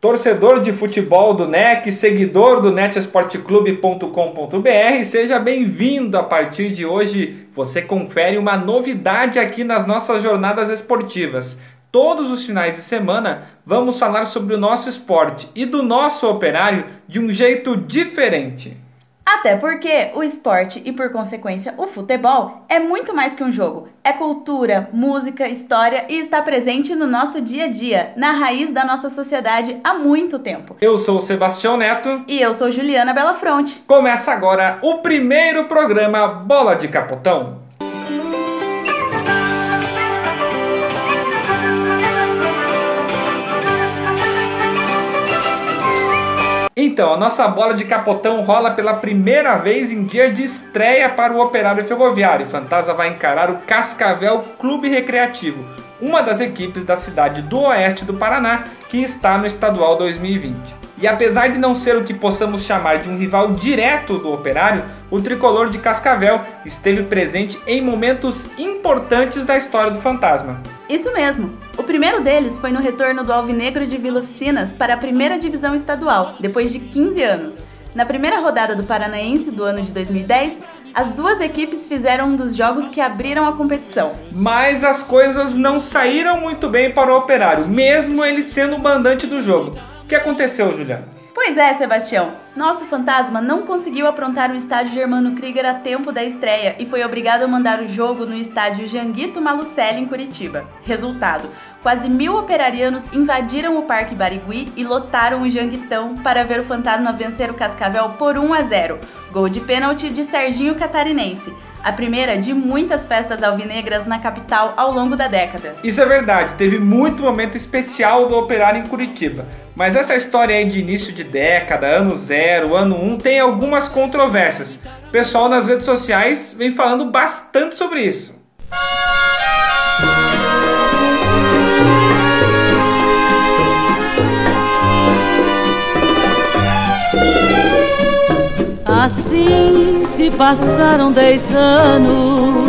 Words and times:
Torcedor 0.00 0.60
de 0.60 0.72
futebol 0.72 1.34
do 1.34 1.46
NEC, 1.46 1.92
seguidor 1.92 2.62
do 2.62 2.72
netesporteclube.com.br, 2.72 5.04
seja 5.04 5.38
bem-vindo. 5.38 6.16
A 6.16 6.22
partir 6.22 6.72
de 6.72 6.86
hoje, 6.86 7.46
você 7.52 7.82
confere 7.82 8.38
uma 8.38 8.56
novidade 8.56 9.38
aqui 9.38 9.62
nas 9.62 9.86
nossas 9.86 10.22
jornadas 10.22 10.70
esportivas. 10.70 11.60
Todos 11.92 12.30
os 12.30 12.46
finais 12.46 12.76
de 12.76 12.80
semana 12.80 13.42
vamos 13.66 13.98
falar 13.98 14.24
sobre 14.24 14.54
o 14.54 14.58
nosso 14.58 14.88
esporte 14.88 15.50
e 15.54 15.66
do 15.66 15.82
nosso 15.82 16.26
operário 16.30 16.86
de 17.06 17.20
um 17.20 17.30
jeito 17.30 17.76
diferente. 17.76 18.79
Até 19.32 19.54
porque 19.54 20.10
o 20.14 20.24
esporte 20.24 20.82
e, 20.84 20.92
por 20.92 21.10
consequência, 21.12 21.72
o 21.78 21.86
futebol 21.86 22.64
é 22.68 22.80
muito 22.80 23.14
mais 23.14 23.32
que 23.32 23.44
um 23.44 23.52
jogo. 23.52 23.88
É 24.02 24.12
cultura, 24.12 24.90
música, 24.92 25.46
história 25.46 26.04
e 26.08 26.18
está 26.18 26.42
presente 26.42 26.96
no 26.96 27.06
nosso 27.06 27.40
dia 27.40 27.66
a 27.66 27.68
dia, 27.68 28.12
na 28.16 28.32
raiz 28.32 28.72
da 28.72 28.84
nossa 28.84 29.08
sociedade 29.08 29.78
há 29.84 29.94
muito 29.94 30.38
tempo. 30.40 30.76
Eu 30.80 30.98
sou 30.98 31.18
o 31.18 31.22
Sebastião 31.22 31.76
Neto. 31.76 32.24
E 32.26 32.40
eu 32.40 32.52
sou 32.52 32.72
Juliana 32.72 33.14
Belafronte. 33.14 33.84
Começa 33.86 34.32
agora 34.32 34.80
o 34.82 34.98
primeiro 34.98 35.66
programa 35.66 36.26
Bola 36.26 36.74
de 36.74 36.88
Capotão. 36.88 37.69
Então, 46.90 47.14
a 47.14 47.16
nossa 47.16 47.46
bola 47.46 47.74
de 47.74 47.84
capotão 47.84 48.42
rola 48.42 48.72
pela 48.72 48.94
primeira 48.94 49.56
vez 49.56 49.92
em 49.92 50.02
dia 50.02 50.32
de 50.32 50.42
estreia 50.42 51.08
para 51.08 51.32
o 51.32 51.40
Operário 51.40 51.84
Ferroviário. 51.84 52.48
Fantasma 52.48 52.92
vai 52.94 53.10
encarar 53.10 53.48
o 53.48 53.58
Cascavel 53.58 54.44
Clube 54.58 54.88
Recreativo, 54.88 55.64
uma 56.00 56.20
das 56.20 56.40
equipes 56.40 56.82
da 56.82 56.96
cidade 56.96 57.42
do 57.42 57.60
oeste 57.60 58.04
do 58.04 58.14
Paraná 58.14 58.64
que 58.88 58.98
está 58.98 59.38
no 59.38 59.46
Estadual 59.46 59.96
2020. 59.98 60.89
E 61.00 61.08
apesar 61.08 61.48
de 61.48 61.58
não 61.58 61.74
ser 61.74 61.96
o 61.96 62.04
que 62.04 62.12
possamos 62.12 62.62
chamar 62.62 62.98
de 62.98 63.08
um 63.08 63.16
rival 63.16 63.52
direto 63.52 64.18
do 64.18 64.30
Operário, 64.30 64.84
o 65.10 65.18
tricolor 65.18 65.70
de 65.70 65.78
Cascavel 65.78 66.42
esteve 66.66 67.04
presente 67.04 67.58
em 67.66 67.80
momentos 67.80 68.50
importantes 68.58 69.46
da 69.46 69.56
história 69.56 69.90
do 69.90 69.98
Fantasma. 69.98 70.60
Isso 70.90 71.10
mesmo. 71.14 71.52
O 71.78 71.82
primeiro 71.82 72.22
deles 72.22 72.58
foi 72.58 72.70
no 72.70 72.82
retorno 72.82 73.24
do 73.24 73.32
Alvinegro 73.32 73.86
de 73.86 73.96
Vila 73.96 74.20
Oficinas 74.20 74.72
para 74.72 74.92
a 74.92 74.98
primeira 74.98 75.38
divisão 75.38 75.74
estadual, 75.74 76.34
depois 76.38 76.70
de 76.70 76.78
15 76.78 77.22
anos. 77.22 77.80
Na 77.94 78.04
primeira 78.04 78.38
rodada 78.38 78.76
do 78.76 78.84
Paranaense 78.84 79.50
do 79.50 79.64
ano 79.64 79.80
de 79.80 79.92
2010, 79.92 80.58
as 80.92 81.12
duas 81.12 81.40
equipes 81.40 81.86
fizeram 81.86 82.26
um 82.26 82.36
dos 82.36 82.54
jogos 82.54 82.88
que 82.88 83.00
abriram 83.00 83.48
a 83.48 83.54
competição. 83.54 84.12
Mas 84.32 84.84
as 84.84 85.02
coisas 85.02 85.54
não 85.54 85.80
saíram 85.80 86.42
muito 86.42 86.68
bem 86.68 86.90
para 86.90 87.10
o 87.10 87.16
Operário, 87.16 87.66
mesmo 87.68 88.22
ele 88.22 88.42
sendo 88.42 88.76
o 88.76 88.82
mandante 88.82 89.26
do 89.26 89.40
jogo 89.42 89.78
que 90.10 90.16
aconteceu, 90.16 90.74
Juliana? 90.74 91.06
Pois 91.32 91.56
é, 91.56 91.72
Sebastião. 91.72 92.32
Nosso 92.56 92.84
fantasma 92.86 93.40
não 93.40 93.62
conseguiu 93.62 94.08
aprontar 94.08 94.50
o 94.50 94.56
estádio 94.56 94.92
Germano 94.92 95.36
Krieger 95.36 95.64
a 95.64 95.74
tempo 95.74 96.10
da 96.10 96.24
estreia 96.24 96.74
e 96.80 96.84
foi 96.84 97.04
obrigado 97.04 97.44
a 97.44 97.46
mandar 97.46 97.80
o 97.80 97.86
jogo 97.86 98.26
no 98.26 98.34
estádio 98.34 98.88
Janguito 98.88 99.40
Malucelli, 99.40 100.00
em 100.00 100.06
Curitiba. 100.06 100.68
Resultado: 100.82 101.48
quase 101.80 102.08
mil 102.08 102.36
operarianos 102.36 103.04
invadiram 103.12 103.78
o 103.78 103.84
Parque 103.84 104.16
Barigui 104.16 104.66
e 104.76 104.82
lotaram 104.82 105.42
o 105.42 105.48
Janguitão 105.48 106.16
para 106.16 106.42
ver 106.42 106.58
o 106.58 106.64
fantasma 106.64 107.12
vencer 107.12 107.48
o 107.48 107.54
Cascavel 107.54 108.08
por 108.18 108.36
1 108.36 108.52
a 108.52 108.62
0. 108.62 108.98
Gol 109.30 109.48
de 109.48 109.60
pênalti 109.60 110.10
de 110.10 110.24
Serginho 110.24 110.74
Catarinense 110.74 111.54
a 111.82 111.92
primeira 111.92 112.36
de 112.36 112.52
muitas 112.52 113.06
festas 113.06 113.42
alvinegras 113.42 114.06
na 114.06 114.18
capital 114.18 114.74
ao 114.76 114.92
longo 114.92 115.16
da 115.16 115.28
década. 115.28 115.76
Isso 115.82 116.00
é 116.00 116.06
verdade, 116.06 116.54
teve 116.54 116.78
muito 116.78 117.22
momento 117.22 117.56
especial 117.56 118.28
do 118.28 118.36
operário 118.36 118.80
em 118.80 118.86
Curitiba. 118.86 119.46
Mas 119.74 119.96
essa 119.96 120.14
história 120.14 120.54
aí 120.54 120.68
de 120.68 120.80
início 120.80 121.12
de 121.12 121.24
década, 121.24 121.86
ano 121.86 122.16
zero, 122.16 122.74
ano 122.74 122.96
um, 123.02 123.16
tem 123.16 123.40
algumas 123.40 123.88
controvérsias. 123.88 124.78
O 125.08 125.10
pessoal 125.10 125.48
nas 125.48 125.66
redes 125.66 125.86
sociais 125.86 126.54
vem 126.56 126.72
falando 126.72 127.06
bastante 127.06 127.76
sobre 127.76 128.02
isso. 128.02 128.38
Assim 139.02 140.02
se 140.14 140.30
passaram 140.36 141.10
dez 141.10 141.50
anos. 141.56 142.68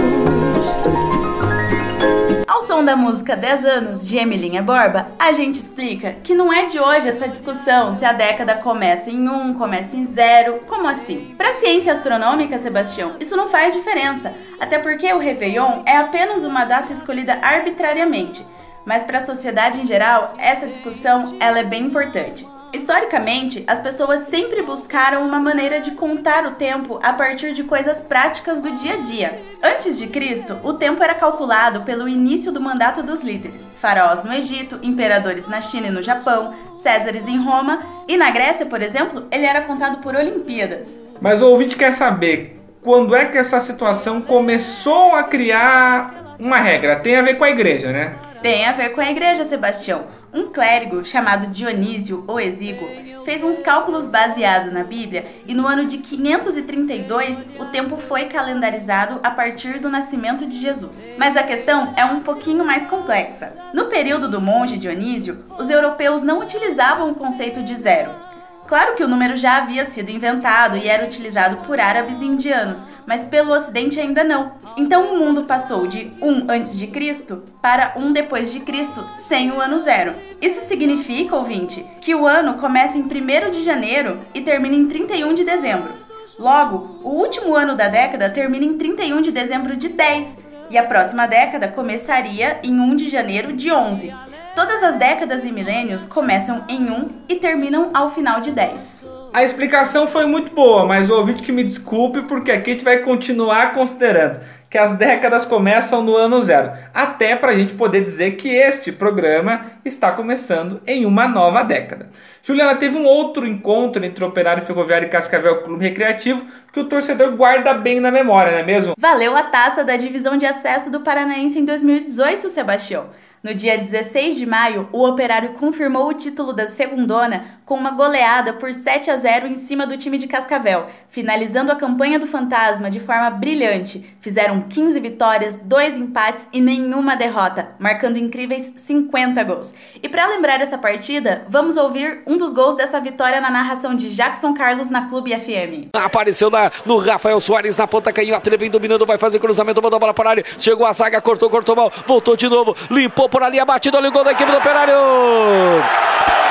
Ao 2.47 2.61
som 2.61 2.85
da 2.85 2.95
música 2.95 3.35
10 3.35 3.65
anos 3.65 4.07
de 4.07 4.17
Emilinha 4.17 4.63
Borba, 4.63 5.09
a 5.19 5.33
gente 5.33 5.59
explica 5.59 6.13
que 6.23 6.33
não 6.33 6.53
é 6.53 6.67
de 6.67 6.79
hoje 6.79 7.09
essa 7.09 7.27
discussão 7.27 7.93
se 7.97 8.05
a 8.05 8.13
década 8.13 8.55
começa 8.55 9.11
em 9.11 9.27
1, 9.27 9.33
um, 9.33 9.53
começa 9.55 9.97
em 9.97 10.05
0, 10.05 10.61
como 10.67 10.87
assim? 10.87 11.35
Para 11.37 11.49
a 11.49 11.55
ciência 11.55 11.91
astronômica, 11.91 12.57
Sebastião, 12.59 13.15
isso 13.19 13.35
não 13.35 13.49
faz 13.49 13.73
diferença, 13.73 14.33
até 14.57 14.79
porque 14.79 15.11
o 15.11 15.19
Réveillon 15.19 15.83
é 15.85 15.97
apenas 15.97 16.45
uma 16.45 16.63
data 16.63 16.93
escolhida 16.93 17.39
arbitrariamente. 17.41 18.45
Mas 18.85 19.03
para 19.03 19.17
a 19.17 19.25
sociedade 19.25 19.81
em 19.81 19.85
geral, 19.85 20.33
essa 20.37 20.65
discussão 20.65 21.35
ela 21.41 21.59
é 21.59 21.63
bem 21.63 21.87
importante. 21.87 22.47
Historicamente, 22.73 23.65
as 23.67 23.81
pessoas 23.81 24.21
sempre 24.27 24.61
buscaram 24.61 25.27
uma 25.27 25.39
maneira 25.39 25.81
de 25.81 25.91
contar 25.91 26.45
o 26.45 26.51
tempo 26.51 26.99
a 27.03 27.11
partir 27.11 27.53
de 27.53 27.63
coisas 27.63 27.97
práticas 27.97 28.61
do 28.61 28.71
dia 28.71 28.93
a 28.93 28.97
dia. 28.97 29.39
Antes 29.61 29.97
de 29.97 30.07
Cristo, 30.07 30.57
o 30.63 30.73
tempo 30.73 31.03
era 31.03 31.13
calculado 31.13 31.81
pelo 31.81 32.07
início 32.07 32.49
do 32.49 32.61
mandato 32.61 33.03
dos 33.03 33.21
líderes: 33.21 33.69
faraós 33.81 34.23
no 34.23 34.33
Egito, 34.33 34.79
imperadores 34.81 35.49
na 35.49 35.59
China 35.59 35.87
e 35.87 35.91
no 35.91 36.01
Japão, 36.01 36.53
Césares 36.81 37.27
em 37.27 37.43
Roma, 37.43 37.79
e 38.07 38.15
na 38.15 38.31
Grécia, 38.31 38.65
por 38.65 38.81
exemplo, 38.81 39.27
ele 39.29 39.45
era 39.45 39.61
contado 39.61 39.97
por 39.97 40.15
Olimpíadas. 40.15 40.97
Mas 41.19 41.41
o 41.41 41.49
ouvinte 41.49 41.75
quer 41.75 41.91
saber 41.91 42.53
quando 42.81 43.13
é 43.13 43.25
que 43.25 43.37
essa 43.37 43.59
situação 43.59 44.21
começou 44.21 45.13
a 45.13 45.23
criar 45.23 46.37
uma 46.39 46.57
regra? 46.57 46.95
Tem 46.95 47.17
a 47.17 47.21
ver 47.21 47.35
com 47.35 47.43
a 47.43 47.49
igreja, 47.49 47.91
né? 47.91 48.15
Tem 48.41 48.65
a 48.65 48.71
ver 48.71 48.89
com 48.89 49.01
a 49.01 49.11
igreja, 49.11 49.43
Sebastião. 49.43 50.20
Um 50.33 50.47
clérigo 50.47 51.03
chamado 51.03 51.47
Dionísio 51.47 52.23
o 52.25 52.39
Exíguo 52.39 52.87
fez 53.25 53.43
uns 53.43 53.57
cálculos 53.57 54.07
baseados 54.07 54.71
na 54.71 54.83
Bíblia 54.83 55.25
e 55.45 55.53
no 55.53 55.67
ano 55.67 55.85
de 55.85 55.97
532 55.97 57.45
o 57.59 57.65
tempo 57.65 57.97
foi 57.97 58.25
calendarizado 58.25 59.19
a 59.21 59.29
partir 59.29 59.79
do 59.79 59.89
nascimento 59.89 60.45
de 60.45 60.57
Jesus. 60.57 61.09
Mas 61.17 61.35
a 61.35 61.43
questão 61.43 61.93
é 61.97 62.05
um 62.05 62.21
pouquinho 62.21 62.63
mais 62.63 62.85
complexa. 62.85 63.55
No 63.73 63.85
período 63.85 64.29
do 64.29 64.39
monge 64.39 64.77
Dionísio, 64.77 65.43
os 65.59 65.69
europeus 65.69 66.21
não 66.21 66.39
utilizavam 66.39 67.11
o 67.11 67.15
conceito 67.15 67.61
de 67.61 67.75
zero. 67.75 68.30
Claro 68.71 68.95
que 68.95 69.03
o 69.03 69.07
número 69.09 69.35
já 69.35 69.57
havia 69.57 69.83
sido 69.83 70.11
inventado 70.11 70.77
e 70.77 70.87
era 70.87 71.03
utilizado 71.03 71.57
por 71.57 71.77
árabes 71.77 72.21
e 72.21 72.25
indianos, 72.25 72.85
mas 73.05 73.27
pelo 73.27 73.51
ocidente 73.51 73.99
ainda 73.99 74.23
não. 74.23 74.53
Então 74.77 75.13
o 75.13 75.19
mundo 75.19 75.43
passou 75.43 75.85
de 75.85 76.09
1 76.21 76.49
antes 76.49 76.77
de 76.77 76.87
Cristo 76.87 77.43
para 77.61 77.91
1 77.97 78.13
depois 78.13 78.49
de 78.49 78.61
Cristo, 78.61 79.05
sem 79.13 79.51
o 79.51 79.59
ano 79.59 79.77
zero. 79.77 80.15
Isso 80.41 80.61
significa, 80.61 81.35
ouvinte, 81.35 81.85
que 81.99 82.15
o 82.15 82.25
ano 82.25 82.53
começa 82.59 82.97
em 82.97 83.01
1 83.01 83.49
de 83.49 83.61
janeiro 83.61 84.17
e 84.33 84.39
termina 84.39 84.75
em 84.75 84.87
31 84.87 85.33
de 85.33 85.43
dezembro. 85.43 85.91
Logo, 86.39 86.97
o 87.03 87.09
último 87.09 87.53
ano 87.53 87.75
da 87.75 87.89
década 87.89 88.29
termina 88.29 88.63
em 88.63 88.77
31 88.77 89.21
de 89.21 89.33
dezembro 89.33 89.75
de 89.75 89.89
10 89.89 90.31
e 90.69 90.77
a 90.77 90.83
próxima 90.83 91.27
década 91.27 91.67
começaria 91.67 92.57
em 92.63 92.79
1 92.79 92.95
de 92.95 93.09
janeiro 93.09 93.51
de 93.51 93.69
11. 93.69 94.30
Todas 94.55 94.83
as 94.83 94.95
décadas 94.97 95.45
e 95.45 95.51
milênios 95.51 96.05
começam 96.05 96.63
em 96.67 96.89
1 96.89 97.05
e 97.29 97.35
terminam 97.37 97.89
ao 97.93 98.09
final 98.09 98.41
de 98.41 98.51
10. 98.51 98.99
A 99.33 99.43
explicação 99.43 100.07
foi 100.07 100.25
muito 100.25 100.53
boa, 100.53 100.85
mas 100.85 101.09
o 101.09 101.15
ouvinte 101.15 101.41
que 101.41 101.53
me 101.53 101.63
desculpe, 101.63 102.23
porque 102.23 102.51
aqui 102.51 102.71
a 102.71 102.73
gente 102.73 102.83
vai 102.83 102.97
continuar 102.97 103.73
considerando 103.73 104.41
que 104.69 104.77
as 104.77 104.97
décadas 104.97 105.45
começam 105.45 106.03
no 106.03 106.15
ano 106.15 106.41
zero, 106.41 106.71
até 106.93 107.35
para 107.35 107.51
a 107.51 107.55
gente 107.55 107.73
poder 107.73 108.03
dizer 108.03 108.31
que 108.31 108.49
este 108.49 108.91
programa 108.91 109.65
está 109.85 110.11
começando 110.11 110.81
em 110.85 111.05
uma 111.05 111.27
nova 111.27 111.63
década. 111.63 112.09
Juliana, 112.43 112.75
teve 112.75 112.97
um 112.97 113.05
outro 113.05 113.45
encontro 113.45 114.03
entre 114.03 114.23
o 114.23 114.27
Operário 114.27 114.63
Ferroviário 114.63 115.07
e 115.07 115.09
Cascavel 115.09 115.63
Clube 115.63 115.83
Recreativo 115.83 116.45
que 116.71 116.79
o 116.79 116.85
torcedor 116.85 117.35
guarda 117.35 117.73
bem 117.73 117.99
na 117.99 118.11
memória, 118.11 118.51
não 118.51 118.59
é 118.59 118.63
mesmo? 118.63 118.95
Valeu 118.97 119.35
a 119.35 119.43
taça 119.43 119.83
da 119.83 119.95
divisão 119.95 120.37
de 120.37 120.45
acesso 120.45 120.91
do 120.91 121.01
Paranaense 121.01 121.59
em 121.59 121.65
2018, 121.65 122.49
Sebastião. 122.49 123.07
No 123.43 123.55
dia 123.55 123.75
16 123.75 124.35
de 124.35 124.45
maio, 124.45 124.87
o 124.91 125.03
Operário 125.03 125.53
confirmou 125.53 126.07
o 126.07 126.13
título 126.13 126.53
da 126.53 126.67
Segundona 126.67 127.59
com 127.71 127.77
uma 127.77 127.91
goleada 127.91 128.51
por 128.51 128.73
7 128.73 129.09
a 129.09 129.15
0 129.15 129.47
em 129.47 129.57
cima 129.57 129.87
do 129.87 129.95
time 129.95 130.17
de 130.17 130.27
Cascavel, 130.27 130.87
finalizando 131.07 131.71
a 131.71 131.75
campanha 131.77 132.19
do 132.19 132.27
Fantasma 132.27 132.91
de 132.91 132.99
forma 132.99 133.29
brilhante. 133.29 134.13
Fizeram 134.19 134.63
15 134.63 134.99
vitórias, 134.99 135.55
2 135.55 135.95
empates 135.95 136.49
e 136.51 136.59
nenhuma 136.59 137.15
derrota, 137.15 137.69
marcando 137.79 138.17
incríveis 138.17 138.73
50 138.75 139.41
gols. 139.45 139.73
E 140.03 140.09
para 140.09 140.27
lembrar 140.27 140.59
essa 140.59 140.77
partida, 140.77 141.45
vamos 141.47 141.77
ouvir 141.77 142.23
um 142.27 142.37
dos 142.37 142.51
gols 142.51 142.75
dessa 142.75 142.99
vitória 142.99 143.39
na 143.39 143.49
narração 143.49 143.95
de 143.95 144.13
Jackson 144.13 144.53
Carlos 144.53 144.89
na 144.89 145.07
Clube 145.07 145.31
FM. 145.33 145.91
Apareceu 145.93 146.49
na, 146.49 146.69
no 146.85 146.97
Rafael 146.97 147.39
Soares 147.39 147.77
na 147.77 147.87
ponta 147.87 148.11
canhota, 148.11 148.49
ele 148.49 148.57
vem 148.57 148.69
dominando, 148.69 149.05
vai 149.05 149.17
fazer 149.17 149.39
cruzamento, 149.39 149.81
mandou 149.81 149.95
a 149.95 149.99
bola 150.01 150.13
para 150.13 150.27
a 150.27 150.31
área, 150.31 150.45
chegou 150.59 150.85
a 150.85 150.91
zaga, 150.91 151.21
cortou, 151.21 151.49
cortou 151.49 151.73
mal, 151.73 151.89
voltou 152.05 152.35
de 152.35 152.49
novo, 152.49 152.75
limpou 152.89 153.29
por 153.29 153.41
ali 153.41 153.61
a 153.61 153.65
batida, 153.65 153.97
olha 153.97 154.09
o 154.09 154.11
gol 154.11 154.25
da 154.25 154.33
equipe 154.33 154.51
do 154.51 154.57
Operário. 154.57 156.50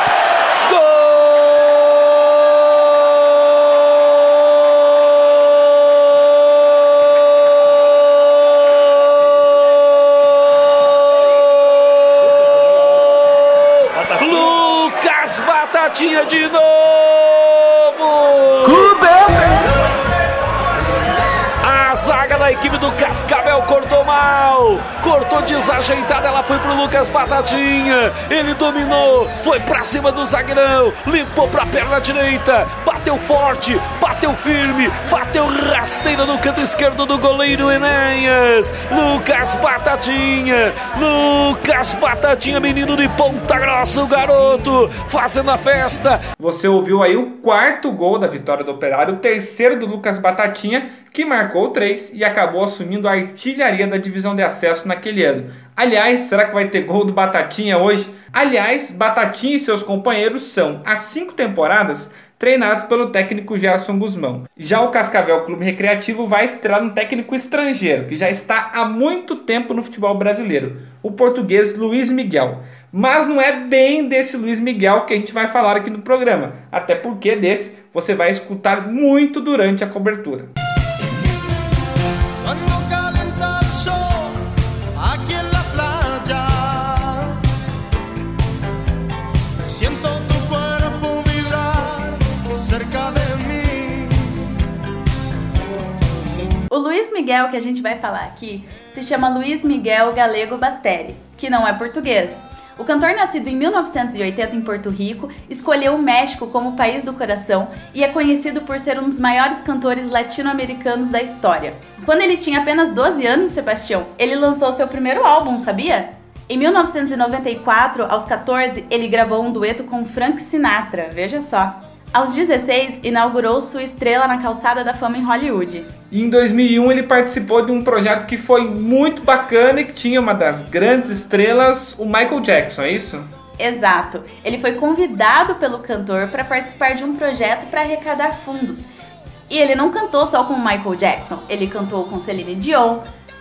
Batatinha 16.00 16.24
de 16.24 16.48
novo! 16.48 16.62
Clube! 18.64 19.06
A 21.62 21.94
zaga 21.94 22.38
da 22.38 22.50
equipe 22.50 22.78
do 22.78 22.90
Cascavel 22.92 23.60
cortou 23.64 24.02
mal, 24.04 24.78
cortou 25.20 25.42
desajeitada, 25.42 26.28
ela 26.28 26.42
foi 26.42 26.58
pro 26.58 26.74
Lucas 26.74 27.08
Batatinha, 27.10 28.10
ele 28.30 28.54
dominou, 28.54 29.28
foi 29.42 29.60
pra 29.60 29.82
cima 29.82 30.10
do 30.10 30.24
zagueirão, 30.24 30.92
limpou 31.06 31.46
pra 31.46 31.66
perna 31.66 32.00
direita, 32.00 32.66
bateu 32.86 33.18
forte, 33.18 33.78
bateu 34.00 34.32
firme, 34.32 34.90
bateu 35.10 35.46
rasteira 35.46 36.24
no 36.24 36.38
canto 36.38 36.62
esquerdo 36.62 37.04
do 37.04 37.18
goleiro 37.18 37.70
Enéas, 37.70 38.72
Lucas 38.90 39.54
Batatinha, 39.56 40.72
Lucas 40.98 41.94
Batatinha, 41.96 42.58
menino 42.58 42.96
de 42.96 43.06
Ponta 43.10 43.58
Grossa, 43.58 44.02
o 44.02 44.06
garoto, 44.06 44.88
fazendo 45.08 45.50
a 45.50 45.58
festa. 45.58 46.18
Você 46.38 46.66
ouviu 46.66 47.02
aí 47.02 47.16
o 47.16 47.32
quarto 47.42 47.92
gol 47.92 48.18
da 48.18 48.26
vitória 48.26 48.64
do 48.64 48.72
Operário, 48.72 49.14
o 49.14 49.18
terceiro 49.18 49.78
do 49.78 49.84
Lucas 49.84 50.18
Batatinha, 50.18 50.88
que 51.12 51.24
marcou 51.24 51.70
três 51.70 52.12
e 52.14 52.24
acabou 52.24 52.62
assumindo 52.62 53.08
a 53.08 53.12
artilharia 53.12 53.86
da 53.86 53.96
divisão 53.96 54.34
de 54.34 54.42
acesso 54.42 54.86
naquele 54.86 55.09
ano. 55.18 55.50
Aliás, 55.76 56.22
será 56.22 56.44
que 56.44 56.54
vai 56.54 56.68
ter 56.68 56.82
gol 56.82 57.04
do 57.04 57.12
Batatinha 57.12 57.78
hoje? 57.78 58.08
Aliás, 58.32 58.92
Batatinha 58.92 59.56
e 59.56 59.60
seus 59.60 59.82
companheiros 59.82 60.44
são, 60.44 60.82
há 60.84 60.94
cinco 60.94 61.32
temporadas, 61.32 62.12
treinados 62.38 62.84
pelo 62.84 63.10
técnico 63.10 63.58
Gerson 63.58 63.98
Guzmão. 63.98 64.44
Já 64.56 64.80
o 64.80 64.90
Cascavel 64.90 65.44
Clube 65.44 65.64
Recreativo 65.64 66.26
vai 66.26 66.44
estrear 66.44 66.82
um 66.82 66.88
técnico 66.88 67.34
estrangeiro, 67.34 68.06
que 68.06 68.16
já 68.16 68.30
está 68.30 68.70
há 68.72 68.84
muito 68.86 69.36
tempo 69.36 69.74
no 69.74 69.82
futebol 69.82 70.14
brasileiro, 70.16 70.80
o 71.02 71.10
português 71.10 71.76
Luiz 71.76 72.10
Miguel. 72.10 72.62
Mas 72.92 73.26
não 73.26 73.40
é 73.40 73.64
bem 73.66 74.08
desse 74.08 74.36
Luiz 74.36 74.58
Miguel 74.58 75.06
que 75.06 75.14
a 75.14 75.16
gente 75.16 75.32
vai 75.32 75.48
falar 75.48 75.76
aqui 75.76 75.90
no 75.90 76.02
programa, 76.02 76.54
até 76.72 76.94
porque 76.94 77.36
desse 77.36 77.78
você 77.92 78.14
vai 78.14 78.30
escutar 78.30 78.88
muito 78.88 79.40
durante 79.40 79.84
a 79.84 79.86
cobertura. 79.86 80.48
Luiz 97.00 97.12
Miguel 97.12 97.48
que 97.48 97.56
a 97.56 97.60
gente 97.60 97.80
vai 97.80 97.98
falar 97.98 98.20
aqui 98.20 98.62
se 98.90 99.02
chama 99.02 99.30
Luiz 99.30 99.64
Miguel 99.64 100.12
Galego 100.12 100.58
Bastelli, 100.58 101.16
que 101.38 101.48
não 101.48 101.66
é 101.66 101.72
português. 101.72 102.36
O 102.78 102.84
cantor, 102.84 103.14
nascido 103.14 103.48
em 103.48 103.56
1980 103.56 104.54
em 104.54 104.60
Porto 104.60 104.90
Rico, 104.90 105.30
escolheu 105.48 105.94
o 105.94 106.02
México 106.02 106.48
como 106.48 106.76
país 106.76 107.02
do 107.02 107.14
coração 107.14 107.70
e 107.94 108.04
é 108.04 108.08
conhecido 108.08 108.60
por 108.62 108.78
ser 108.78 108.98
um 108.98 109.08
dos 109.08 109.18
maiores 109.18 109.62
cantores 109.62 110.10
latino-americanos 110.10 111.08
da 111.08 111.22
história. 111.22 111.72
Quando 112.04 112.20
ele 112.20 112.36
tinha 112.36 112.60
apenas 112.60 112.90
12 112.94 113.26
anos, 113.26 113.52
Sebastião, 113.52 114.06
ele 114.18 114.34
lançou 114.34 114.70
seu 114.70 114.86
primeiro 114.86 115.24
álbum, 115.24 115.58
sabia? 115.58 116.10
Em 116.50 116.58
1994, 116.58 118.04
aos 118.10 118.26
14, 118.26 118.84
ele 118.90 119.08
gravou 119.08 119.42
um 119.42 119.50
dueto 119.52 119.84
com 119.84 120.04
Frank 120.04 120.42
Sinatra, 120.42 121.08
veja 121.10 121.40
só. 121.40 121.80
Aos 122.12 122.34
16, 122.34 123.04
inaugurou 123.04 123.60
sua 123.60 123.84
estrela 123.84 124.26
na 124.26 124.42
calçada 124.42 124.82
da 124.82 124.92
fama 124.92 125.16
em 125.16 125.24
Hollywood. 125.24 125.86
E 126.10 126.20
em 126.20 126.28
2001 126.28 126.90
ele 126.90 127.02
participou 127.04 127.64
de 127.64 127.70
um 127.70 127.80
projeto 127.82 128.26
que 128.26 128.36
foi 128.36 128.68
muito 128.68 129.22
bacana 129.22 129.80
e 129.80 129.84
que 129.84 129.92
tinha 129.92 130.20
uma 130.20 130.34
das 130.34 130.62
grandes 130.62 131.08
estrelas, 131.08 131.96
o 132.00 132.04
Michael 132.04 132.40
Jackson, 132.40 132.82
é 132.82 132.90
isso? 132.90 133.24
Exato. 133.56 134.24
Ele 134.44 134.58
foi 134.58 134.72
convidado 134.72 135.54
pelo 135.54 135.78
cantor 135.78 136.26
para 136.28 136.42
participar 136.44 136.96
de 136.96 137.04
um 137.04 137.14
projeto 137.14 137.66
para 137.70 137.82
arrecadar 137.82 138.32
fundos. 138.38 138.88
E 139.48 139.56
ele 139.56 139.76
não 139.76 139.92
cantou 139.92 140.26
só 140.26 140.42
com 140.42 140.54
o 140.54 140.58
Michael 140.58 140.96
Jackson, 140.96 141.38
ele 141.48 141.68
cantou 141.68 142.04
com 142.04 142.18
Celine 142.18 142.56
Dion, 142.56 142.98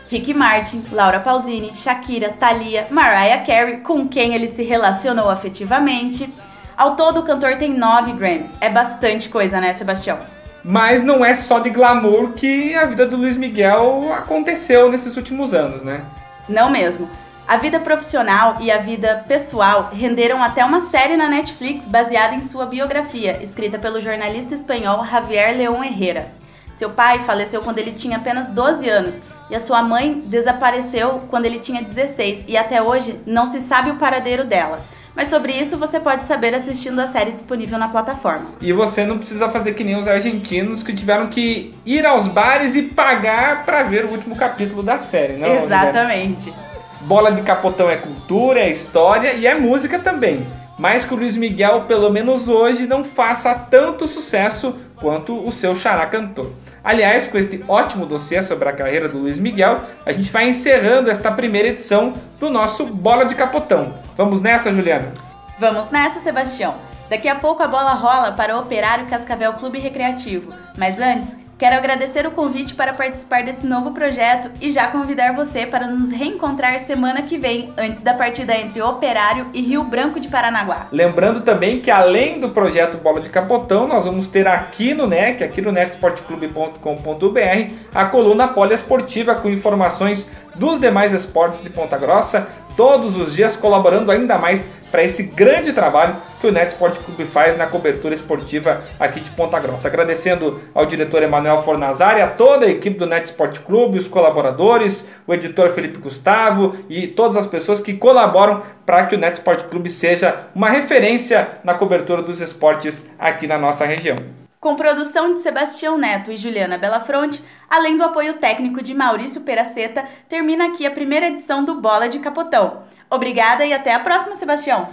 Ricky 0.10 0.33
Martin, 0.33 0.83
Laura 0.92 1.19
Pausini, 1.19 1.72
Shakira, 1.75 2.30
Thalia, 2.39 2.86
Mariah 2.92 3.44
Carey, 3.44 3.77
com 3.77 4.07
quem 4.07 4.36
ele 4.36 4.48
se 4.48 4.62
relacionou 4.62 5.27
afetivamente. 5.27 6.31
Ao 6.79 6.95
todo, 6.95 7.19
o 7.19 7.23
cantor 7.23 7.57
tem 7.57 7.77
9 7.77 8.13
Grammys. 8.13 8.51
É 8.61 8.69
bastante 8.69 9.27
coisa, 9.27 9.59
né, 9.59 9.73
Sebastião? 9.73 10.17
Mas 10.63 11.03
não 11.03 11.25
é 11.25 11.35
só 11.35 11.59
de 11.59 11.69
glamour 11.69 12.31
que 12.31 12.73
a 12.73 12.85
vida 12.85 13.05
do 13.05 13.17
Luiz 13.17 13.35
Miguel 13.35 14.13
aconteceu 14.13 14.89
nesses 14.89 15.17
últimos 15.17 15.53
anos, 15.53 15.83
né? 15.83 16.05
Não 16.47 16.69
mesmo. 16.69 17.09
A 17.45 17.57
vida 17.57 17.81
profissional 17.81 18.55
e 18.61 18.71
a 18.71 18.77
vida 18.77 19.25
pessoal 19.27 19.89
renderam 19.91 20.41
até 20.41 20.63
uma 20.63 20.79
série 20.79 21.17
na 21.17 21.27
Netflix 21.27 21.85
baseada 21.85 22.33
em 22.33 22.41
sua 22.41 22.65
biografia, 22.65 23.43
escrita 23.43 23.77
pelo 23.77 23.99
jornalista 23.99 24.55
espanhol 24.55 25.05
Javier 25.05 25.57
León 25.57 25.83
Herrera. 25.83 26.31
Seu 26.77 26.91
pai 26.91 27.19
faleceu 27.25 27.61
quando 27.61 27.79
ele 27.79 27.91
tinha 27.91 28.15
apenas 28.15 28.51
12 28.51 28.89
anos 28.89 29.21
e 29.49 29.55
a 29.55 29.59
sua 29.59 29.83
mãe 29.83 30.21
desapareceu 30.23 31.23
quando 31.29 31.45
ele 31.45 31.59
tinha 31.59 31.81
16 31.81 32.45
e 32.47 32.55
até 32.55 32.81
hoje 32.81 33.19
não 33.25 33.47
se 33.47 33.59
sabe 33.59 33.91
o 33.91 33.97
paradeiro 33.97 34.45
dela. 34.45 34.77
Mas 35.19 35.27
sobre 35.27 35.51
isso 35.51 35.77
você 35.77 36.00
pode 36.00 36.25
saber 36.25 36.56
assistindo 36.56 36.98
a 37.01 37.06
série 37.06 37.33
disponível 37.33 37.77
na 37.77 37.89
plataforma. 37.89 38.51
E 38.62 38.71
você 38.71 39.06
não 39.06 39.18
precisa 39.18 39.50
fazer 39.50 39.74
que 39.74 39.83
nem 39.83 39.98
os 39.98 40.07
argentinos 40.07 40.81
que 40.81 40.94
tiveram 40.94 41.27
que 41.27 41.75
ir 41.86 42.06
aos 42.06 42.25
bares 42.25 42.74
e 42.74 42.83
pagar 42.83 43.66
para 43.66 43.83
ver 43.83 44.06
o 44.06 44.12
último 44.12 44.33
capítulo 44.33 44.81
da 44.81 44.98
série, 45.00 45.33
não? 45.33 45.66
Exatamente. 45.66 46.54
Bola 47.01 47.33
de 47.33 47.42
Capotão 47.42 47.89
é 47.89 47.98
cultura, 47.98 48.62
é 48.62 48.69
história 48.69 49.33
e 49.33 49.45
é 49.45 49.54
música 49.56 50.00
também. 50.00 50.48
Mas 50.77 51.04
que 51.04 51.13
o 51.13 51.18
Luiz 51.18 51.36
Miguel, 51.36 51.81
pelo 51.81 52.10
menos 52.10 52.48
hoje, 52.48 52.88
não 52.88 53.04
faça 53.04 53.54
tanto 53.54 54.07
sucesso 54.07 54.74
quanto 54.95 55.38
o 55.38 55.51
seu 55.51 55.75
xará 55.75 56.06
cantor. 56.06 56.50
Aliás, 56.89 57.27
com 57.27 57.38
este 57.38 57.63
ótimo 57.68 58.03
dossiê 58.03 58.41
sobre 58.41 58.68
a 58.68 58.74
carreira 58.74 59.07
do 59.07 59.19
Luiz 59.19 59.38
Miguel, 59.38 59.81
a 60.03 60.12
gente 60.12 60.31
vai 60.31 60.50
encerrando 60.50 61.12
esta 61.12 61.31
primeira 61.31 61.68
edição 61.68 62.13
do 62.39 62.50
nosso 62.50 62.83
Bola 62.83 63.25
de 63.25 63.36
Capotão. 63.36 63.94
Vamos 64.18 64.41
nessa, 64.41 64.74
Juliana? 64.74 65.13
Vamos 65.59 65.91
nessa, 65.91 66.19
Sebastião. 66.19 66.74
Daqui 67.07 67.27
a 67.27 67.36
pouco 67.36 67.62
a 67.62 67.68
bola 67.68 67.94
rola 67.94 68.31
para 68.31 68.57
o 68.57 68.62
Operário 68.62 69.06
Cascavel 69.06 69.53
Clube 69.53 69.77
Recreativo. 69.77 70.51
Mas 70.79 71.00
antes, 71.00 71.38
Quero 71.60 71.75
agradecer 71.75 72.25
o 72.25 72.32
convite 72.32 72.74
para 72.74 72.94
participar 72.94 73.44
desse 73.44 73.68
novo 73.68 73.92
projeto 73.92 74.50
e 74.62 74.72
já 74.72 74.88
convidar 74.88 75.34
você 75.34 75.66
para 75.66 75.88
nos 75.88 76.10
reencontrar 76.10 76.80
semana 76.80 77.24
que 77.24 77.38
vem, 77.38 77.74
antes 77.78 78.01
da 78.01 78.13
partida 78.13 78.56
entre 78.56 78.82
Operário 78.82 79.46
e 79.54 79.60
Rio 79.60 79.84
Branco 79.84 80.22
de 80.22 80.30
Paranaguá. 80.30 80.88
Lembrando 80.89 81.42
também 81.42 81.82
que 81.82 81.92
além 81.92 82.39
do 82.39 82.51
projeto 82.51 82.98
Bola 82.98 83.20
de 83.20 83.30
Capotão, 83.30 83.89
nós 83.89 84.06
vamos 84.06 84.30
ter 84.30 84.48
aqui 84.48 84.94
no 84.94 85.06
NEC, 85.06 85.44
aqui 85.44 85.62
no 85.62 85.74
netsportclube.com.br, 85.74 87.74
a 87.94 88.06
coluna 88.06 88.48
poliesportiva 88.48 89.36
com 89.36 89.50
informações 89.50 90.32
dos 90.60 90.80
demais 90.80 91.13
esportes 91.13 91.63
de 91.63 91.70
Ponta 91.70 91.98
Grossa, 91.98 92.48
todos 92.75 93.16
os 93.18 93.34
dias 93.34 93.56
colaborando 93.56 94.12
ainda 94.12 94.38
mais 94.38 94.70
para 94.92 95.04
esse 95.04 95.24
grande 95.24 95.74
trabalho 95.74 96.18
que 96.42 96.48
o 96.48 96.51
Net 96.51 96.74
Sport 96.74 96.98
Clube 97.00 97.25
faz 97.25 97.58
na 97.58 97.68
cobertura 97.68 98.13
esportiva 98.13 98.84
aqui 99.00 99.20
de 99.20 99.30
Ponta 99.32 99.60
Grossa. 99.60 99.88
Agradecendo 99.88 100.62
ao 100.74 100.86
diretor 100.86 101.22
Emanuel 101.24 101.63
Fornazari, 101.63 102.22
a 102.22 102.28
toda 102.28 102.66
a 102.66 102.70
equipe 102.70 102.98
do 102.98 103.06
Net 103.06 103.25
Sport 103.25 103.60
Clube, 103.60 104.00
os 104.00 104.08
colaboradores, 104.08 105.08
o 105.28 105.34
editor 105.34 105.70
Felipe 105.72 106.00
Gustavo 106.00 106.75
e 106.89 107.08
todas 107.08 107.38
as 107.38 107.48
pessoas 107.48 107.82
que 107.82 107.94
colaboram 107.94 108.63
para 108.86 109.06
que 109.06 109.16
o 109.16 109.20
Net 109.20 109.38
Sport 109.38 109.66
Clube 109.66 109.89
seja 109.89 110.48
uma 110.56 110.70
referência 110.70 111.48
na 111.63 111.74
cobertura 111.74 112.22
dos 112.22 112.42
esportes 112.42 113.10
aqui 113.20 113.48
na 113.48 113.58
nossa 113.58 113.86
região 113.86 114.16
com 114.60 114.75
produção 114.75 115.34
de 115.34 115.39
Sebastião 115.39 115.98
Neto 115.98 116.32
e 116.32 116.38
Juliana 116.38 116.78
Belafronte, 116.78 117.42
além 117.70 117.98
do 117.98 118.04
apoio 118.04 118.36
técnico 118.39 118.84
de 118.84 118.94
Maurício 118.94 119.42
Peraceta, 119.42 120.06
termina 120.28 120.68
aqui 120.68 120.86
a 120.86 120.92
primeira 120.92 121.28
edição 121.28 121.63
do 121.63 121.75
Bola 121.75 122.10
de 122.10 122.20
Capotão. 122.20 122.84
Obrigada 123.10 123.66
e 123.66 123.74
até 123.74 123.94
a 123.94 124.00
próxima, 124.01 124.36
Sebastião! 124.36 124.89